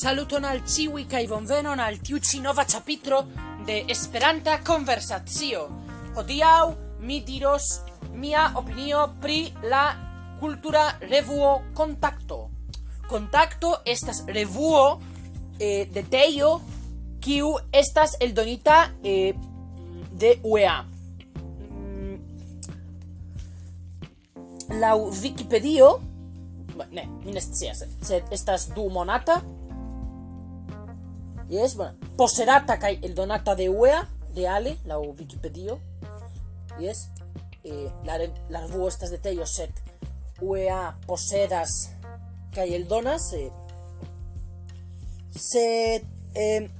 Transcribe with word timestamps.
Saluton 0.00 0.46
al 0.48 0.62
ciui 0.64 1.02
kai 1.04 1.26
bonvenon 1.28 1.76
al 1.76 1.98
tiu 2.00 2.16
ci 2.24 2.38
nova 2.40 2.64
capitro 2.64 3.18
de 3.66 3.82
Esperanta 3.92 4.62
Conversazio. 4.64 5.66
Hodiau 6.16 6.72
mi 7.04 7.18
diros 7.20 7.82
mia 8.14 8.46
opinio 8.56 9.02
pri 9.20 9.52
la 9.68 9.92
cultura 10.40 10.96
revuo 11.00 11.64
Contacto. 11.74 12.48
Contacto 13.06 13.84
estas 13.84 14.24
revuo 14.24 15.02
eh, 15.58 15.86
de 15.92 16.06
Teio 16.08 16.62
kiu 17.20 17.52
estas 17.70 18.16
eldonita 18.20 18.94
eh, 19.02 19.34
de 20.16 20.38
UEA. 20.42 20.82
Mm. 21.76 22.16
La 24.80 24.96
Wikipedio, 24.96 26.00
ne, 26.88 27.08
mi 27.20 27.32
ne 27.32 27.40
scias, 27.40 27.84
sed 28.00 28.32
estas 28.32 28.70
du 28.72 28.88
monata 28.88 29.42
Yes, 31.50 31.74
bueno, 31.74 31.98
poserata 32.16 32.78
kai 32.78 33.00
el 33.02 33.16
donata 33.16 33.56
de 33.56 33.68
UEA, 33.68 34.08
de 34.34 34.46
Ale, 34.46 34.78
la 34.84 35.00
Wikipedia. 35.00 35.76
Yes, 36.78 37.10
eh, 37.64 37.90
la, 38.04 38.18
la 38.48 38.60
revuo 38.60 38.86
estas 38.86 39.10
de 39.10 39.18
teio 39.18 39.44
set 39.46 39.72
UEA 40.40 40.96
posedas 41.08 41.90
kai 42.54 42.74
el 42.74 42.86
donas. 42.86 43.32
Eh, 43.32 43.50
set 45.34 46.06
eh, 46.36 46.70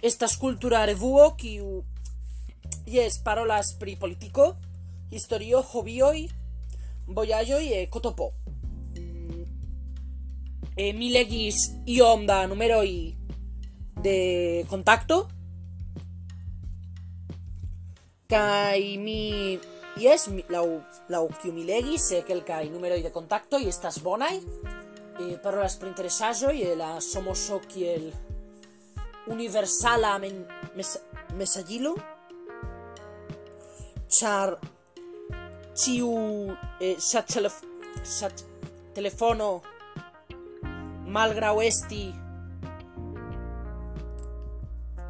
estas 0.00 0.38
cultura 0.38 0.86
revuo 0.86 1.36
kiu 1.36 1.84
yes, 2.86 3.18
parolas 3.18 3.74
pri 3.78 3.96
politico, 3.96 4.56
historio, 5.10 5.60
hobioi, 5.60 6.30
voyajoi 7.08 7.74
e 7.74 7.84
kotopo. 7.92 8.32
Mm, 8.96 9.44
eh, 10.76 10.94
mi 10.94 11.12
legis 11.12 11.74
iom 11.84 12.24
da 12.24 12.46
numeroi 12.46 13.23
de 14.04 14.66
contacto. 14.68 15.28
Kai 18.28 18.98
mi 18.98 19.58
Yes, 19.96 20.26
la 20.48 20.60
la 21.08 21.20
kiu 21.40 21.52
mi 21.54 21.62
legis, 21.62 22.08
se 22.08 22.24
kel 22.26 22.42
kai 22.42 22.68
numero 22.68 22.96
de 22.96 23.12
contacto 23.12 23.60
y 23.60 23.68
estas 23.68 24.02
bonai 24.02 24.42
e 25.20 25.38
parolas 25.38 25.76
pri 25.76 25.88
interesaĵoj, 25.88 26.56
y 26.56 26.74
la 26.74 27.00
somoso 27.00 27.60
kiel 27.60 28.12
universala 29.30 30.18
men, 30.18 30.42
mes, 30.74 30.98
mesagilo, 31.38 31.94
char 34.08 34.58
tiu 35.78 36.10
eh, 36.80 36.96
sat, 36.98 37.30
telef, 37.30 37.62
sat 38.02 38.42
telefono 38.94 39.62
malgrau 41.06 41.62
esti 41.62 42.08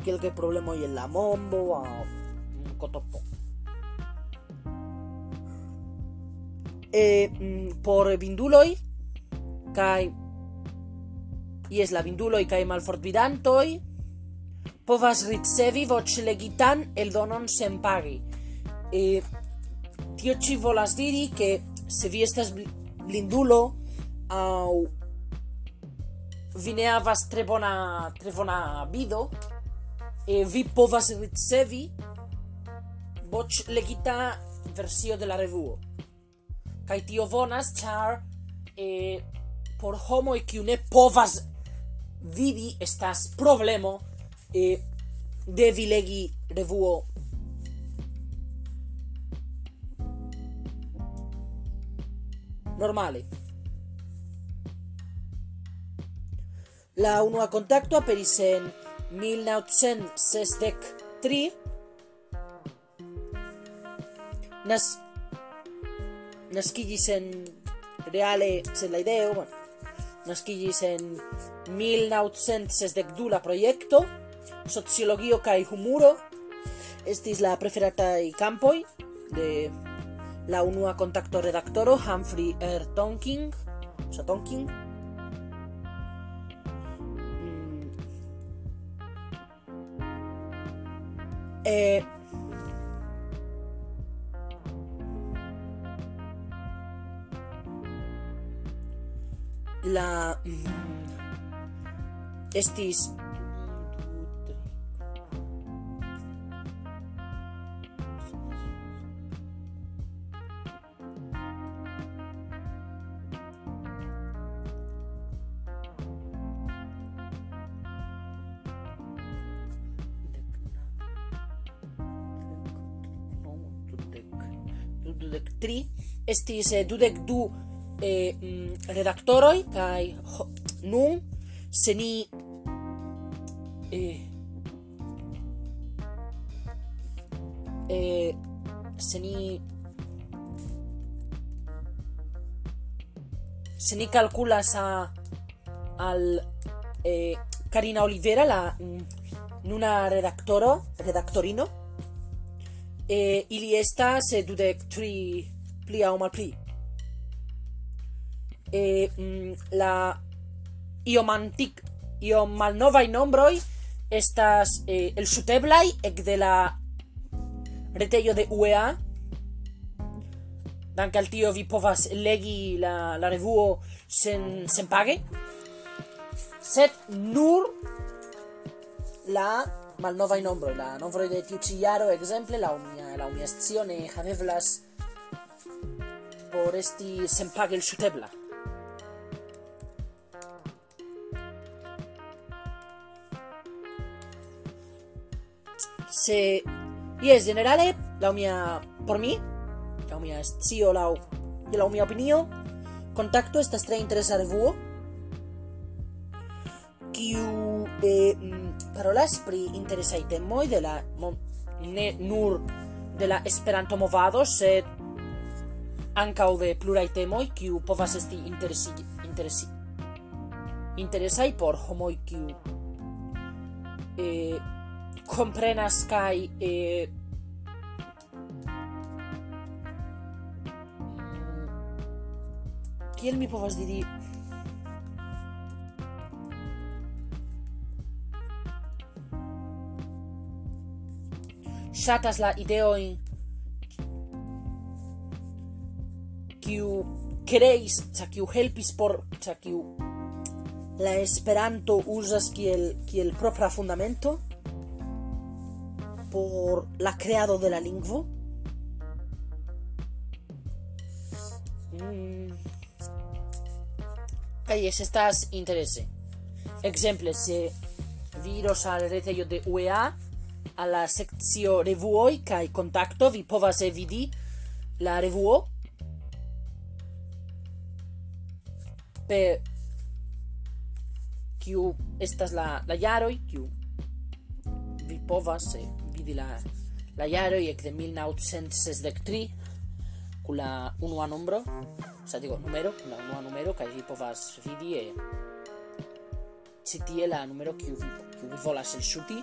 pri 0.00 0.12
kelkaj 0.12 0.30
problemoj 0.34 0.78
en 0.84 0.94
la 0.94 1.06
mondo 1.06 1.74
aŭ 1.76 2.04
kotopo. 2.80 3.20
E, 6.92 7.28
mm, 7.28 7.82
por 7.84 8.08
vinduloj 8.16 8.68
kaj 9.76 10.08
jes 11.70 11.92
la 11.92 12.00
vinduloj 12.00 12.46
kaj 12.48 12.64
malfortvidantoj 12.64 13.66
povas 14.86 15.26
ricevi 15.28 15.84
voĉlegitan 15.86 16.86
eldonon 16.96 17.46
senpage. 17.48 18.16
E, 18.92 19.20
tio 20.16 20.34
ci 20.40 20.56
volas 20.56 20.96
diri 20.96 21.28
che 21.36 21.60
se 21.86 22.08
vi 22.08 22.22
estas 22.22 22.52
blindulo 23.04 23.76
au 24.28 24.86
vi 26.56 26.72
ne 26.72 26.88
havas 26.88 27.28
tre 27.28 27.44
bona 27.44 28.10
tre 28.18 28.32
bona 28.32 28.88
vido 28.90 29.28
e 30.30 30.44
vi 30.44 30.62
povas 30.74 31.08
ricevi 31.18 31.88
voĉ 33.32 33.64
legita 33.74 34.16
versio 34.76 35.16
de 35.18 35.26
la 35.26 35.36
revuo. 35.36 35.72
Kaj 36.86 36.98
tio 37.08 37.24
vonas, 37.26 37.72
ĉar 37.74 38.20
e 38.78 38.90
por 39.80 39.96
homoj 39.98 40.44
kiu 40.46 40.62
ne 40.62 40.76
povas 40.90 41.40
vidi 42.36 42.76
estas 42.86 43.24
problemo 43.40 43.96
e 44.54 44.66
devi 45.46 45.86
legi 45.90 46.22
revuo 46.54 46.92
normale. 52.78 53.24
La 56.96 57.22
unua 57.22 57.48
contacto 57.50 57.96
aperis 57.96 58.38
en 58.38 58.70
1963 59.10 61.52
nas 64.64 64.98
nasquillis 66.52 67.08
en 67.08 67.44
reale 68.12 68.62
sen 68.74 68.92
la 68.92 68.98
ideo 68.98 69.34
bueno, 69.34 69.50
nasquillis 70.26 70.82
en 70.82 71.18
1962 71.70 73.30
la 73.30 73.42
proyecto 73.42 74.06
sociologio 74.66 75.42
kai 75.42 75.66
humuro 75.70 76.16
estis 77.06 77.40
la 77.40 77.58
preferata 77.58 78.20
i 78.20 78.32
campoi 78.32 78.84
de 79.30 79.70
la 80.48 80.62
unua 80.62 80.96
contacto 80.96 81.40
redactoro 81.40 81.96
Humphrey 81.96 82.56
R. 82.60 82.86
Tonking 82.94 83.52
o 84.08 84.12
sea, 84.12 84.26
Tonking 84.26 84.68
Eh, 91.70 92.02
la 99.84 100.34
mm, 100.44 100.90
estis 102.58 103.04
dudec 125.20 125.50
tri, 125.60 125.82
estis 126.26 126.72
eh, 126.72 126.84
dudec 126.88 127.20
du 127.28 127.44
eh, 128.00 128.34
mm, 128.34 128.90
redaktoroi, 128.96 129.64
kai 129.72 130.16
nun, 130.82 131.20
se 131.70 131.94
ni... 131.94 132.28
Eh, 133.90 134.20
eh, 137.88 138.34
se 138.96 139.18
ni... 139.20 139.60
Se 143.80 143.96
ni 143.96 144.06
calculas 144.08 144.74
a, 144.76 145.10
al 145.98 146.40
eh, 147.02 147.36
Karina 147.70 148.02
Olivera, 148.04 148.44
la 148.44 148.76
mm, 148.78 148.98
nuna 149.64 150.08
redaktoro, 150.08 150.92
redaktorino, 150.98 151.79
e 153.10 153.44
ili 153.50 153.74
estas 153.74 154.30
dudec 154.46 154.84
tri 154.88 155.44
pli 155.86 156.04
au 156.06 156.18
mal 156.18 156.30
pli. 156.30 156.52
E 158.72 159.08
mm, 159.18 159.54
la 159.74 159.94
iom 161.10 161.30
antic, 161.34 161.82
iom 162.22 162.54
malnovaj 162.54 163.08
nombroj 163.10 163.56
estas 164.10 164.76
eh, 164.86 165.10
el 165.10 165.24
elŝuteblaj 165.24 165.86
ekde 166.06 166.36
la 166.38 166.54
retejo 167.98 168.34
de 168.38 168.46
UEA. 168.50 168.86
Dank 170.94 171.16
al 171.16 171.26
tio 171.32 171.50
vi 171.52 171.66
povas 171.66 172.06
legi 172.12 172.78
la, 172.78 173.16
la 173.18 173.28
revuo 173.32 173.80
sen, 174.06 174.68
sen 174.70 174.86
page. 174.86 175.18
Sed 176.62 176.94
nur 177.10 177.72
la 179.34 179.50
malnovaj 180.00 180.40
nombroj, 180.40 180.74
la 180.76 180.98
nombroj 180.98 181.28
de 181.28 181.42
tiu 181.44 181.58
ĉi 181.60 181.80
jaro 181.82 182.08
ekzemple 182.14 182.58
laŭ 182.60 182.72
mia 182.80 183.16
laŭ 183.20 183.28
mia 183.34 183.46
scio 183.50 183.84
ne 183.84 183.98
haveblas 184.14 184.68
por 186.52 186.76
esti 186.76 187.28
senpage 187.28 187.76
elŝutebla. 187.78 188.30
Se 196.20 196.38
jes 197.24 197.44
ĝenerale 197.48 197.92
laŭ 198.24 198.32
mia 198.40 198.56
por 199.06 199.20
mi 199.20 199.36
laŭ 200.10 200.20
mia 200.24 200.40
scio 200.44 200.94
laŭ 200.96 201.10
laŭ 201.76 201.90
mia 201.92 202.08
opinio 202.08 202.46
kontakto 203.20 203.60
estas 203.60 203.84
tre 203.84 204.00
interesa 204.00 204.40
revuo 204.40 204.72
kiu 207.12 207.44
eh, 208.02 208.49
parolas 209.00 209.40
pri 209.46 209.62
interesaj 209.72 210.26
temoj 210.28 210.66
de 210.68 210.80
la 210.80 210.98
ne 211.80 212.12
nur 212.20 212.60
de 213.18 213.26
la 213.26 213.40
Esperanto 213.44 213.96
movado, 213.96 214.44
sed 214.44 214.84
ankaŭ 216.20 216.58
de 216.60 216.74
pluraj 216.76 217.06
temoj 217.16 217.46
kiu 217.56 217.80
povas 217.80 218.18
esti 218.18 218.36
interesi, 218.50 218.92
interesi, 219.24 219.70
interesaj 221.00 221.54
por 221.56 221.78
homoj 221.86 222.18
kiu 222.28 222.52
eh, 224.20 224.60
komprenas 225.32 226.04
kaj 226.10 226.44
eh, 226.60 227.08
kiel 233.16 233.40
mi 233.40 233.48
povas 233.48 233.80
diri 233.80 234.04
shatas 241.92 242.38
la 242.38 242.52
ideo 242.56 242.96
in 242.96 243.18
kiu 246.60 247.04
creis 247.46 248.12
cha 248.12 248.26
kiu 248.26 248.46
helpis 248.46 248.92
por 248.92 249.24
cha 249.40 249.54
kiu 249.54 249.96
la 250.98 251.14
esperanto 251.16 252.02
usas 252.06 252.50
kiel 252.50 252.96
kiel 253.06 253.32
propra 253.32 253.70
fundamento 253.70 254.40
por 256.30 256.86
la 256.98 257.16
creado 257.16 257.58
de 257.58 257.70
la 257.70 257.80
lingvo? 257.80 258.26
Mm. 261.92 262.52
Kai 264.64 264.86
es 264.86 265.00
estas 265.00 265.48
interese. 265.50 266.06
Exemple, 266.82 267.34
se 267.34 267.72
viros 268.44 268.86
al 268.86 269.10
retejo 269.10 269.44
de 269.44 269.62
UEA 269.66 270.16
alla 270.80 271.06
sectio 271.06 271.82
revuoi 271.82 272.42
kai 272.42 272.70
contacto 272.70 273.30
vi 273.30 273.44
povas 273.44 273.82
vidi 273.92 274.30
la 274.98 275.18
revuo? 275.20 275.68
Per 279.28 279.60
kiu 281.60 281.94
estas 282.18 282.52
la 282.56 282.82
la 282.88 282.96
jaroi 282.96 283.36
kiu 283.50 283.68
vi 285.06 285.20
povas 285.28 285.76
vidi 286.16 286.34
la 286.34 286.48
la 287.16 287.26
jaroj 287.28 287.68
ekde 287.68 287.92
1963 287.92 289.48
con 290.46 290.56
la 290.56 290.94
unua 291.00 291.26
nombro 291.26 291.62
sa 292.24 292.38
digo 292.38 292.56
numero 292.58 292.92
kun 292.92 293.10
la 293.10 293.16
unua 293.16 293.40
numero 293.40 293.74
kaj 293.74 293.88
vi 293.94 294.02
povas 294.08 294.60
vidi 294.64 294.94
e 295.02 295.04
ĉi 296.88 296.98
tie 297.06 297.26
la 297.26 297.44
numero 297.46 297.72
kiu 297.76 297.94
vi 298.00 298.08
kiu 298.38 298.48
vi 298.48 298.56
volas 298.64 298.94
elŝuti 298.94 299.42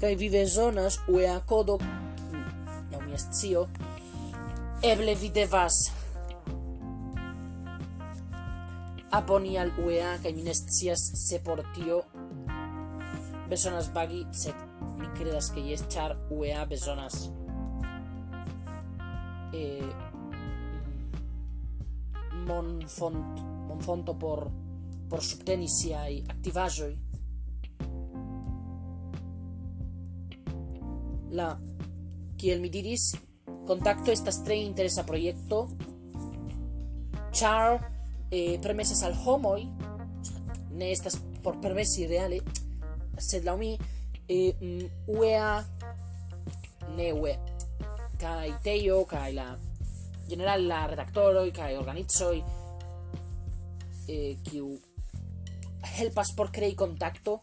kai 0.00 0.14
vive 0.16 0.46
zonas 0.46 1.00
u 1.08 1.20
e 1.20 1.28
akodo 1.28 1.78
mm, 1.78 2.90
no 2.90 2.98
mi 3.00 3.18
scio 3.18 3.68
eble 4.82 5.14
vi 5.14 5.30
devas 5.30 5.90
aboni 9.10 9.58
al 9.58 9.72
UEA 9.78 10.18
kai 10.22 10.32
mi 10.32 10.42
nescias 10.42 11.00
se 11.26 11.38
por 11.38 11.62
tio 11.74 12.02
bezonas 13.48 13.92
bagi 13.92 14.26
se 14.32 14.52
mi 14.98 15.06
credas 15.16 15.50
ke 15.50 15.60
jes 15.60 15.82
char 15.88 16.16
UEA 16.30 16.64
bezonas 16.64 17.30
e 19.52 19.64
mon 22.46 22.86
font 22.88 23.40
mon 23.68 23.80
fonto 23.80 24.14
por 24.14 24.50
por 25.08 25.22
subteni 25.22 25.68
siai 25.68 26.24
activajoi. 26.28 27.07
La 31.30 31.58
kiel 32.36 32.60
mi 32.60 32.68
diris 32.68 33.12
contacto 33.66 34.10
estas 34.10 34.42
tre 34.44 34.56
interesa 34.56 35.04
proyecto. 35.04 35.68
Char 37.32 37.78
eh, 38.30 38.58
al 39.02 39.14
homoi 39.24 39.68
ne 40.70 40.92
estas 40.92 41.20
por 41.42 41.60
permesi 41.60 42.06
reale 42.06 42.40
sed 43.18 43.44
la 43.44 43.56
mi 43.56 43.78
e 44.26 44.54
mm, 44.60 44.84
UEA 45.06 45.64
ne 46.96 47.12
UE 47.12 47.38
kai 48.18 48.54
teio 48.62 49.04
kai 49.04 49.32
la 49.34 49.56
general 50.28 50.66
la 50.66 50.86
redaktoro 50.86 51.46
kai 51.52 51.76
organizo 51.76 52.32
e 54.06 54.38
kiu 54.42 54.78
helpas 55.96 56.32
por 56.32 56.50
crei 56.50 56.74
contacto 56.74 57.42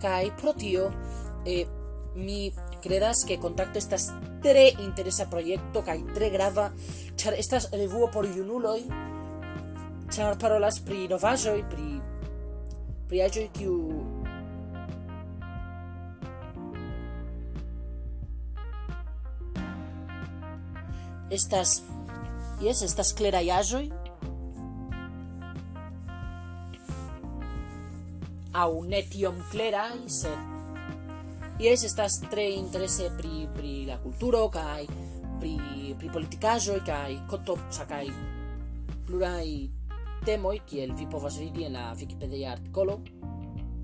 kai 0.00 0.32
pro 0.40 0.52
tio 0.52 0.90
eh, 1.44 1.66
mi 2.14 2.52
credas 2.82 3.24
que 3.24 3.38
contacto 3.38 3.78
estas 3.78 4.12
tre 4.42 4.74
interesa 4.78 5.28
proyecto 5.30 5.84
kai 5.84 6.02
tre 6.14 6.30
grava 6.30 6.72
char 7.16 7.34
estas 7.34 7.70
revuo 7.72 8.10
por 8.10 8.26
junuloi 8.26 8.84
char 10.10 10.38
parolas 10.38 10.80
pri 10.80 11.04
i 11.04 11.64
pri 11.70 12.00
pri 13.08 13.22
aĵoj 13.22 13.48
kiu 13.54 13.76
estas 21.30 21.82
Yes, 22.60 22.82
estas 22.84 23.14
clera 23.16 23.40
aĵoj 23.40 23.86
au 28.52 28.84
netiom 28.84 29.36
clera 29.50 29.88
sed 30.06 30.50
Ies 31.60 31.82
estas 31.84 32.22
tre 32.30 32.46
interese 32.56 33.10
pri, 33.18 33.44
pri 33.52 33.84
la 33.84 33.98
culturo, 34.00 34.46
kai 34.48 34.86
pri, 35.40 35.92
pri 35.92 36.08
politicajo, 36.08 36.78
kai 36.86 37.18
koto 37.28 37.58
sakai 37.68 38.06
plurai 39.04 39.68
temoi, 40.24 40.62
kiel 40.64 40.94
vi 40.96 41.04
povas 41.04 41.36
vidi 41.36 41.66
en 41.68 41.76
la 41.76 41.90
Wikipedia 41.92 42.54
articolo, 42.54 43.02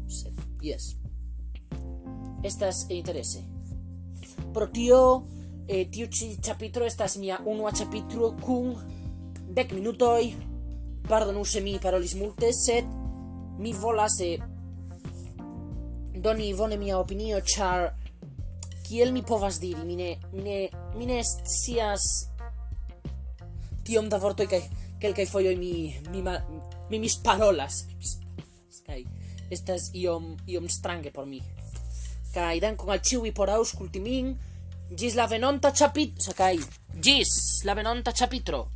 sed 0.08 0.40
yes. 0.64 0.94
Estas 2.40 2.86
interese. 2.88 3.44
Pro 4.56 4.70
tio, 4.72 5.26
eh, 5.68 5.84
tiu 5.92 6.08
ĉi 6.08 6.32
ĉapitro 6.40 6.88
estas 6.88 7.18
mia 7.20 7.42
unua 7.44 7.76
ĉapitro 7.76 8.32
kun 8.40 8.72
dek 9.52 9.76
minutoj. 9.76 10.32
Pardonu 11.10 11.44
se 11.44 11.60
mi 11.60 11.76
parolis 11.76 12.16
multe, 12.16 12.54
sed 12.56 12.88
mi 13.60 13.76
volas 13.76 14.16
eh, 14.24 14.40
doni 16.26 16.52
vone 16.52 16.76
mia 16.76 16.98
opinio, 16.98 17.38
char 17.40 17.92
kiel 18.82 19.12
mi 19.12 19.22
povas 19.22 19.60
diri, 19.62 19.84
mi 19.86 19.94
ne, 19.94 20.16
ne, 20.32 20.68
mi 20.98 21.06
ne 21.06 21.20
scias 21.22 22.26
tiom 23.86 24.08
da 24.10 24.18
vortoi 24.18 24.48
kai 24.50 24.62
kelkai 24.98 25.26
fojoj 25.30 25.54
mi 25.60 25.70
mi, 26.10 26.22
ma, 26.26 26.34
mi 26.90 26.98
mis 26.98 27.18
parolas 27.22 27.84
kai 28.86 29.04
estas 29.54 29.92
iom 29.94 30.32
iom 30.50 30.66
strange 30.68 31.12
por 31.14 31.26
mi. 31.30 31.38
Kai 32.34 32.58
dan 32.60 32.74
con 32.76 32.90
al 32.90 33.02
ĉiuj 33.02 33.30
por 33.34 33.50
aus 33.50 33.74
min. 34.02 34.34
Gis 34.90 35.14
la 35.14 35.26
venonta 35.26 35.72
chapit 35.72 36.18
sakai 36.22 36.58
gis 37.02 37.62
la 37.64 37.74
venonta 37.74 38.12
chapitro 38.12 38.75